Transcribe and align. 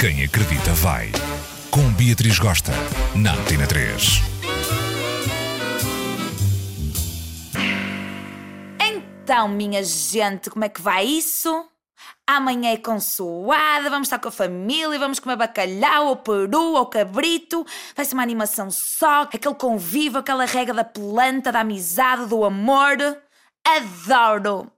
Quem 0.00 0.24
acredita 0.24 0.72
vai. 0.76 1.12
Com 1.70 1.92
Beatriz 1.92 2.38
Gosta, 2.38 2.72
na 3.14 3.34
Antena 3.34 3.66
3. 3.66 4.22
Então, 8.80 9.46
minha 9.46 9.84
gente, 9.84 10.48
como 10.48 10.64
é 10.64 10.70
que 10.70 10.80
vai 10.80 11.04
isso? 11.04 11.68
Amanhã 12.26 12.72
é 12.72 12.78
consoada, 12.78 13.90
vamos 13.90 14.08
estar 14.08 14.18
com 14.18 14.28
a 14.28 14.32
família, 14.32 14.98
vamos 14.98 15.20
comer 15.20 15.36
bacalhau, 15.36 16.06
ou 16.06 16.16
peru, 16.16 16.76
ou 16.76 16.86
cabrito. 16.86 17.66
Vai 17.94 18.06
ser 18.06 18.14
uma 18.14 18.22
animação 18.22 18.70
só, 18.70 19.24
aquele 19.24 19.54
convívio, 19.54 20.20
aquela 20.20 20.46
regra 20.46 20.72
da 20.72 20.84
planta, 20.84 21.52
da 21.52 21.60
amizade, 21.60 22.24
do 22.24 22.42
amor. 22.42 22.96
Adoro! 23.66 24.72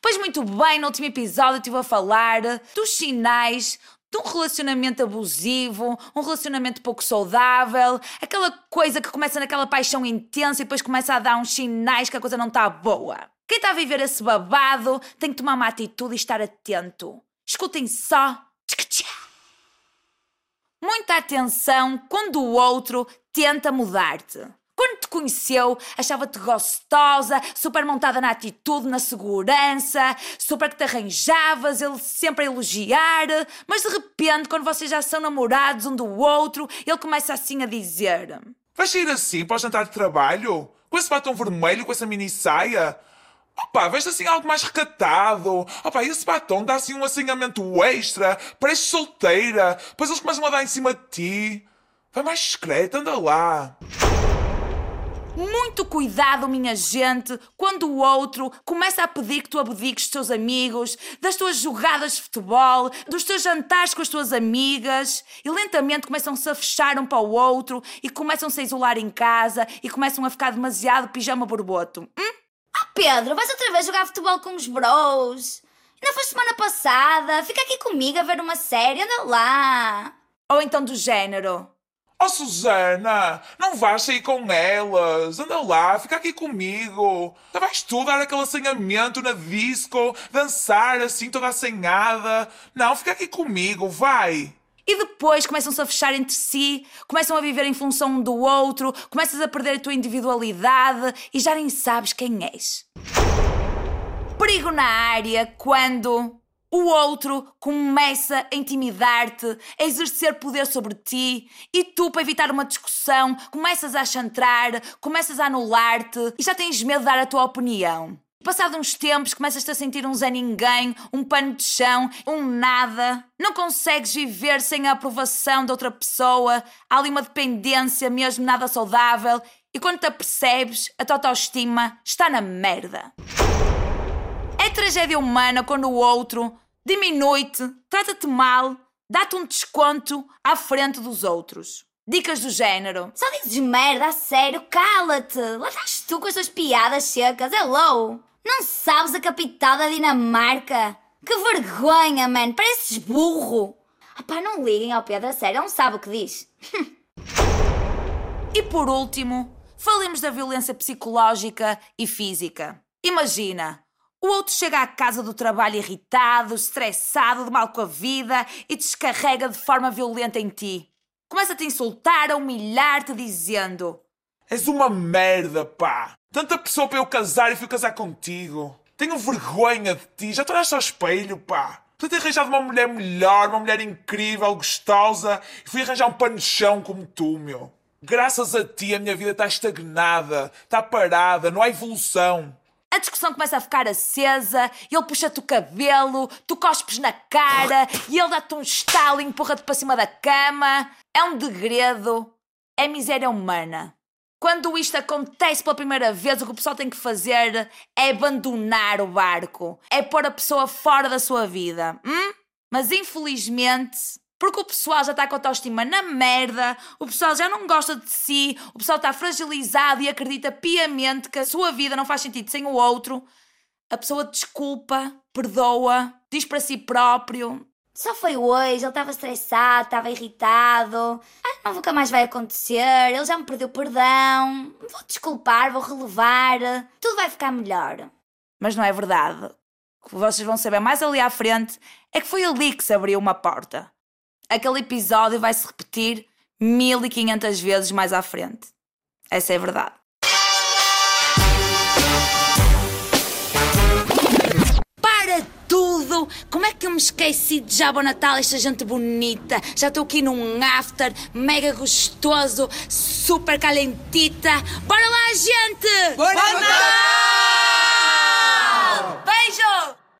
Pois 0.00 0.16
muito 0.16 0.42
bem, 0.42 0.78
no 0.78 0.86
último 0.86 1.08
episódio 1.08 1.56
estive 1.56 1.76
a 1.76 1.82
falar 1.82 2.40
dos 2.74 2.96
sinais 2.96 3.78
de 4.12 4.18
um 4.18 4.30
relacionamento 4.30 5.02
abusivo, 5.02 5.98
um 6.14 6.20
relacionamento 6.20 6.82
pouco 6.82 7.02
saudável, 7.02 7.98
aquela 8.20 8.50
coisa 8.68 9.00
que 9.00 9.08
começa 9.08 9.40
naquela 9.40 9.66
paixão 9.66 10.04
intensa 10.04 10.60
e 10.60 10.64
depois 10.66 10.82
começa 10.82 11.14
a 11.14 11.18
dar 11.18 11.38
uns 11.38 11.54
sinais 11.54 12.10
que 12.10 12.16
a 12.18 12.20
coisa 12.20 12.36
não 12.36 12.48
está 12.48 12.68
boa. 12.68 13.18
Quem 13.48 13.56
está 13.56 13.70
a 13.70 13.74
viver 13.74 14.00
esse 14.00 14.22
babado 14.22 15.00
tem 15.18 15.30
que 15.30 15.36
tomar 15.36 15.54
uma 15.54 15.66
atitude 15.66 16.12
e 16.12 16.16
estar 16.16 16.42
atento. 16.42 17.22
Escutem 17.46 17.86
só. 17.86 18.38
Muita 20.82 21.16
atenção 21.16 21.96
quando 22.08 22.42
o 22.42 22.52
outro 22.52 23.06
tenta 23.32 23.72
mudar-te. 23.72 24.40
Quando 24.82 24.98
te 24.98 25.06
conheceu, 25.06 25.78
achava-te 25.96 26.40
gostosa, 26.40 27.40
super 27.54 27.84
montada 27.84 28.20
na 28.20 28.30
atitude, 28.30 28.88
na 28.88 28.98
segurança, 28.98 30.16
super 30.36 30.70
que 30.70 30.74
te 30.74 30.82
arranjavas, 30.82 31.80
ele 31.80 31.96
sempre 32.00 32.44
a 32.44 32.48
elogiar, 32.48 33.28
mas 33.64 33.82
de 33.82 33.90
repente, 33.90 34.48
quando 34.48 34.64
vocês 34.64 34.90
já 34.90 35.00
são 35.00 35.20
namorados 35.20 35.86
um 35.86 35.94
do 35.94 36.04
outro, 36.04 36.68
ele 36.84 36.98
começa 36.98 37.32
assim 37.32 37.62
a 37.62 37.66
dizer: 37.66 38.40
Vais 38.74 38.90
sair 38.90 39.08
assim 39.08 39.44
para 39.44 39.54
o 39.54 39.58
jantar 39.60 39.84
de 39.84 39.92
trabalho? 39.92 40.68
Com 40.90 40.98
esse 40.98 41.08
batom 41.08 41.32
vermelho, 41.32 41.86
com 41.86 41.92
essa 41.92 42.04
mini 42.04 42.28
saia? 42.28 42.98
Opa, 43.56 43.86
veste 43.86 44.08
assim 44.08 44.26
algo 44.26 44.48
mais 44.48 44.64
recatado. 44.64 45.64
Opa, 45.84 46.02
esse 46.02 46.26
batom 46.26 46.64
dá 46.64 46.74
assim 46.74 46.94
um 46.94 47.04
assinhamento 47.04 47.84
extra. 47.84 48.36
Parece 48.58 48.82
solteira. 48.86 49.78
Depois 49.90 50.10
eles 50.10 50.20
começam 50.20 50.44
a 50.44 50.50
dar 50.50 50.64
em 50.64 50.66
cima 50.66 50.92
de 50.92 51.00
ti. 51.08 51.68
Vai 52.12 52.24
mais 52.24 52.40
discreto, 52.40 52.96
anda 52.96 53.16
lá. 53.16 53.76
Muito 55.34 55.86
cuidado, 55.86 56.46
minha 56.46 56.76
gente, 56.76 57.38
quando 57.56 57.88
o 57.88 57.96
outro 57.96 58.52
começa 58.66 59.02
a 59.02 59.08
pedir 59.08 59.42
que 59.42 59.48
tu 59.48 59.58
abdiques 59.58 60.04
dos 60.04 60.10
teus 60.10 60.30
amigos, 60.30 60.96
das 61.22 61.36
tuas 61.36 61.56
jogadas 61.56 62.16
de 62.16 62.22
futebol, 62.22 62.90
dos 63.08 63.24
teus 63.24 63.42
jantares 63.42 63.94
com 63.94 64.02
as 64.02 64.08
tuas 64.08 64.30
amigas, 64.30 65.24
e 65.42 65.50
lentamente 65.50 66.06
começam-se 66.06 66.48
a 66.50 66.54
fechar 66.54 66.98
um 66.98 67.06
para 67.06 67.18
o 67.18 67.30
outro 67.30 67.82
e 68.02 68.10
começam-se 68.10 68.60
a 68.60 68.62
isolar 68.62 68.98
em 68.98 69.08
casa 69.08 69.66
e 69.82 69.88
começam 69.88 70.22
a 70.24 70.30
ficar 70.30 70.52
demasiado 70.52 71.08
pijama 71.08 71.46
borboto. 71.46 72.02
Hum? 72.02 72.32
Oh 72.76 72.86
Pedro, 72.94 73.34
vais 73.34 73.48
outra 73.48 73.72
vez 73.72 73.86
jogar 73.86 74.06
futebol 74.06 74.38
com 74.40 74.54
os 74.54 74.66
bros? 74.66 75.62
Ainda 76.02 76.14
foi 76.14 76.24
semana 76.24 76.52
passada. 76.54 77.42
Fica 77.44 77.62
aqui 77.62 77.78
comigo 77.78 78.18
a 78.18 78.22
ver 78.22 78.38
uma 78.38 78.56
série, 78.56 79.00
anda 79.00 79.22
lá. 79.24 80.14
Ou 80.50 80.60
então 80.60 80.84
do 80.84 80.94
género. 80.94 81.71
Oh 82.24 82.28
Susana, 82.28 83.42
não 83.58 83.74
vais 83.74 84.02
sair 84.02 84.22
com 84.22 84.46
elas. 84.48 85.40
Anda 85.40 85.60
lá, 85.60 85.98
fica 85.98 86.14
aqui 86.14 86.32
comigo. 86.32 87.34
Já 87.52 87.58
vais 87.58 87.82
tu 87.82 88.04
dar 88.04 88.20
aquele 88.20 88.42
assanhamento 88.42 89.20
na 89.20 89.32
disco, 89.32 90.14
dançar 90.30 91.00
assim 91.00 91.30
toda 91.30 91.48
assanhada. 91.48 92.48
Não, 92.76 92.94
fica 92.94 93.10
aqui 93.10 93.26
comigo, 93.26 93.88
vai. 93.88 94.54
E 94.86 94.98
depois 94.98 95.46
começam-se 95.46 95.80
a 95.80 95.86
fechar 95.86 96.14
entre 96.14 96.32
si, 96.32 96.86
começam 97.08 97.36
a 97.36 97.40
viver 97.40 97.64
em 97.64 97.74
função 97.74 98.08
um 98.08 98.22
do 98.22 98.36
outro, 98.36 98.92
começas 99.10 99.40
a 99.40 99.48
perder 99.48 99.78
a 99.78 99.80
tua 99.80 99.92
individualidade 99.92 101.12
e 101.34 101.40
já 101.40 101.56
nem 101.56 101.68
sabes 101.68 102.12
quem 102.12 102.44
és. 102.44 102.86
Perigo 104.38 104.70
na 104.70 104.84
área 104.84 105.52
quando 105.58 106.40
o 106.72 106.86
outro 106.86 107.46
começa 107.60 108.46
a 108.50 108.56
intimidar-te, 108.56 109.58
a 109.78 109.84
exercer 109.84 110.34
poder 110.38 110.66
sobre 110.66 110.94
ti 110.94 111.50
e 111.72 111.84
tu, 111.84 112.10
para 112.10 112.22
evitar 112.22 112.50
uma 112.50 112.64
discussão, 112.64 113.36
começas 113.50 113.94
a 113.94 114.04
chantrar, 114.06 114.80
começas 114.98 115.38
a 115.38 115.46
anular-te 115.46 116.34
e 116.38 116.42
já 116.42 116.54
tens 116.54 116.82
medo 116.82 117.00
de 117.00 117.04
dar 117.04 117.18
a 117.18 117.26
tua 117.26 117.44
opinião. 117.44 118.18
Passado 118.42 118.76
uns 118.76 118.94
tempos, 118.94 119.34
começas-te 119.34 119.70
a 119.70 119.74
sentir 119.74 120.04
um 120.04 120.14
Zé 120.14 120.28
Ninguém, 120.28 120.96
um 121.12 121.22
pano 121.22 121.54
de 121.54 121.62
chão, 121.62 122.10
um 122.26 122.42
nada. 122.42 123.22
Não 123.38 123.52
consegues 123.52 124.12
viver 124.12 124.60
sem 124.60 124.88
a 124.88 124.92
aprovação 124.92 125.64
de 125.64 125.70
outra 125.70 125.92
pessoa. 125.92 126.64
Há 126.90 126.98
ali 126.98 127.08
uma 127.08 127.22
dependência 127.22 128.10
mesmo 128.10 128.44
nada 128.44 128.66
saudável. 128.66 129.40
E 129.72 129.78
quando 129.78 130.00
te 130.00 130.06
apercebes, 130.06 130.90
a 130.98 131.04
tua 131.04 131.16
autoestima 131.16 132.00
está 132.04 132.28
na 132.28 132.40
merda. 132.40 133.12
É 134.58 134.70
tragédia 134.70 135.18
humana 135.18 135.62
quando 135.62 135.88
o 135.88 135.94
outro 135.94 136.52
diminui-te, 136.84 137.68
trata-te 137.88 138.26
mal, 138.26 138.76
dá-te 139.08 139.36
um 139.36 139.46
desconto 139.46 140.24
à 140.42 140.56
frente 140.56 141.00
dos 141.00 141.24
outros. 141.24 141.84
Dicas 142.06 142.40
do 142.40 142.50
género. 142.50 143.12
Só 143.14 143.30
dizes 143.30 143.58
merda, 143.58 144.06
a 144.06 144.12
sério, 144.12 144.66
cala-te. 144.68 145.38
Lá 145.38 145.68
estás 145.68 146.00
tu 146.00 146.18
com 146.18 146.26
as 146.26 146.34
tuas 146.34 146.48
piadas 146.48 147.04
secas, 147.04 147.52
hello. 147.52 148.20
Não 148.44 148.62
sabes 148.62 149.14
a 149.14 149.20
capital 149.20 149.78
da 149.78 149.88
Dinamarca? 149.88 150.98
Que 151.24 151.36
vergonha, 151.36 152.26
man, 152.26 152.52
pareces 152.52 152.98
burro. 152.98 153.76
Ah 154.16 154.22
pá, 154.24 154.40
não 154.40 154.64
liguem 154.64 154.92
ao 154.92 155.04
Pedro, 155.04 155.28
a 155.28 155.32
sério, 155.32 155.60
não 155.60 155.68
sabe 155.68 155.96
o 155.96 156.00
que 156.00 156.10
diz. 156.10 156.48
E 158.54 158.62
por 158.64 158.88
último, 158.88 159.56
falemos 159.78 160.20
da 160.20 160.30
violência 160.30 160.74
psicológica 160.74 161.78
e 161.96 162.06
física. 162.06 162.82
Imagina, 163.02 163.82
o 164.22 164.28
outro 164.28 164.54
chega 164.54 164.80
à 164.80 164.86
casa 164.86 165.20
do 165.20 165.34
trabalho 165.34 165.76
irritado, 165.76 166.54
estressado, 166.54 167.44
de 167.44 167.50
mal 167.50 167.70
com 167.70 167.80
a 167.80 167.86
vida 167.86 168.46
e 168.68 168.76
descarrega 168.76 169.48
de 169.48 169.58
forma 169.58 169.90
violenta 169.90 170.38
em 170.38 170.48
ti. 170.48 170.88
Começa-te 171.28 171.64
a 171.64 171.66
insultar, 171.66 172.30
a 172.30 172.36
humilhar-te, 172.36 173.12
dizendo: 173.14 173.98
És 174.48 174.68
uma 174.68 174.88
merda, 174.88 175.64
pá! 175.64 176.12
Tanta 176.32 176.56
pessoa 176.56 176.86
para 176.86 176.98
eu 176.98 177.06
casar 177.06 177.50
e 177.50 177.56
fui 177.56 177.66
casar 177.66 177.94
contigo. 177.94 178.78
Tenho 178.96 179.18
vergonha 179.18 179.96
de 179.96 180.06
ti, 180.16 180.32
já 180.32 180.44
te 180.44 180.52
olhaste 180.52 180.74
ao 180.74 180.80
espelho, 180.80 181.36
pá. 181.36 181.82
Tu 181.98 182.08
ter 182.08 182.16
arranjado 182.16 182.48
uma 182.48 182.60
mulher 182.60 182.86
melhor, 182.86 183.48
uma 183.48 183.60
mulher 183.60 183.80
incrível, 183.80 184.54
gostosa, 184.54 185.40
e 185.66 185.68
fui 185.68 185.82
arranjar 185.82 186.06
um 186.06 186.12
pano 186.12 186.36
de 186.36 186.42
chão 186.42 186.80
como 186.80 187.04
tu, 187.06 187.38
meu. 187.38 187.72
Graças 188.00 188.54
a 188.54 188.64
ti 188.64 188.94
a 188.94 188.98
minha 188.98 189.16
vida 189.16 189.30
está 189.32 189.46
estagnada, 189.46 190.52
está 190.62 190.82
parada, 190.82 191.50
não 191.50 191.62
há 191.62 191.68
evolução. 191.68 192.56
A 192.92 192.98
discussão 192.98 193.32
começa 193.32 193.56
a 193.56 193.60
ficar 193.60 193.88
acesa, 193.88 194.70
ele 194.90 195.02
puxa-te 195.04 195.40
o 195.40 195.42
cabelo, 195.42 196.28
tu 196.46 196.54
cospes 196.54 196.98
na 196.98 197.10
cara 197.10 197.88
e 198.06 198.18
ele 198.18 198.28
dá-te 198.28 198.54
um 198.54 198.60
estalo 198.60 199.18
e 199.18 199.24
empurra-te 199.24 199.62
para 199.62 199.74
cima 199.74 199.96
da 199.96 200.06
cama. 200.06 200.90
É 201.16 201.24
um 201.24 201.38
degredo, 201.38 202.30
é 202.78 202.86
miséria 202.86 203.30
humana. 203.30 203.96
Quando 204.38 204.76
isto 204.76 204.94
acontece 204.96 205.64
pela 205.64 205.74
primeira 205.74 206.12
vez, 206.12 206.42
o 206.42 206.44
que 206.44 206.52
o 206.52 206.54
pessoal 206.54 206.76
tem 206.76 206.90
que 206.90 206.96
fazer 206.96 207.70
é 207.98 208.10
abandonar 208.10 209.00
o 209.00 209.06
barco, 209.06 209.80
é 209.90 210.02
pôr 210.02 210.26
a 210.26 210.30
pessoa 210.30 210.66
fora 210.66 211.08
da 211.08 211.18
sua 211.18 211.46
vida. 211.46 211.98
Hum? 212.04 212.34
Mas 212.70 212.92
infelizmente, 212.92 213.96
porque 214.42 214.58
o 214.58 214.64
pessoal 214.64 215.04
já 215.04 215.12
está 215.12 215.24
com 215.28 215.36
a 215.36 215.38
autoestima 215.38 215.84
na 215.84 216.02
merda, 216.02 216.76
o 216.98 217.06
pessoal 217.06 217.36
já 217.36 217.48
não 217.48 217.64
gosta 217.64 217.94
de 217.94 218.10
si, 218.10 218.58
o 218.74 218.78
pessoal 218.78 218.96
está 218.96 219.12
fragilizado 219.12 220.02
e 220.02 220.08
acredita 220.08 220.50
piamente 220.50 221.30
que 221.30 221.38
a 221.38 221.46
sua 221.46 221.70
vida 221.70 221.94
não 221.94 222.04
faz 222.04 222.22
sentido 222.22 222.50
sem 222.50 222.66
o 222.66 222.72
outro. 222.72 223.22
A 223.88 223.96
pessoa 223.96 224.24
desculpa, 224.24 225.14
perdoa, 225.32 226.12
diz 226.28 226.44
para 226.44 226.58
si 226.58 226.76
próprio: 226.76 227.64
Só 227.94 228.16
foi 228.16 228.36
hoje, 228.36 228.78
ele 228.78 228.86
estava 228.88 229.12
estressado, 229.12 229.84
estava 229.84 230.10
irritado. 230.10 231.20
Ah, 231.44 231.58
não 231.66 231.74
nunca 231.74 231.92
mais 231.92 232.10
vai 232.10 232.24
acontecer, 232.24 233.12
ele 233.14 233.24
já 233.24 233.38
me 233.38 233.44
perdeu 233.44 233.68
perdão. 233.68 234.74
Vou 234.90 235.04
desculpar, 235.06 235.70
vou 235.72 235.80
relevar. 235.80 236.58
Tudo 237.00 237.14
vai 237.14 237.30
ficar 237.30 237.52
melhor. 237.52 238.10
Mas 238.58 238.74
não 238.74 238.82
é 238.82 238.92
verdade. 238.92 239.54
O 240.04 240.08
que 240.08 240.16
vocês 240.16 240.44
vão 240.44 240.56
saber 240.56 240.80
mais 240.80 241.00
ali 241.00 241.20
à 241.20 241.30
frente 241.30 241.78
é 242.12 242.20
que 242.20 242.26
foi 242.26 242.42
ali 242.42 242.72
que 242.72 242.82
se 242.82 242.92
abriu 242.92 243.20
uma 243.20 243.34
porta. 243.34 243.88
Aquele 244.52 244.80
episódio 244.80 245.40
vai 245.40 245.54
se 245.54 245.66
repetir 245.66 246.26
1500 246.60 247.58
vezes 247.58 247.90
mais 247.90 248.12
à 248.12 248.20
frente. 248.20 248.68
Essa 249.30 249.54
é 249.54 249.56
a 249.56 249.58
verdade. 249.58 249.92
Para 255.00 255.40
tudo! 255.66 256.28
Como 256.50 256.66
é 256.66 256.74
que 256.74 256.86
eu 256.86 256.90
me 256.90 256.98
esqueci 256.98 257.60
de 257.60 257.74
já 257.74 257.90
bom 257.90 258.02
Natal, 258.02 258.36
esta 258.36 258.58
gente 258.58 258.84
bonita? 258.84 259.58
Já 259.74 259.88
estou 259.88 260.02
aqui 260.02 260.20
num 260.20 260.62
after 260.62 261.14
mega 261.32 261.72
gostoso, 261.72 262.68
super 262.90 263.58
calentita. 263.58 264.50
Bora 264.82 265.08
lá, 265.08 265.28
gente! 265.34 266.14
Bora 266.14 266.34
Natal! 266.34 266.72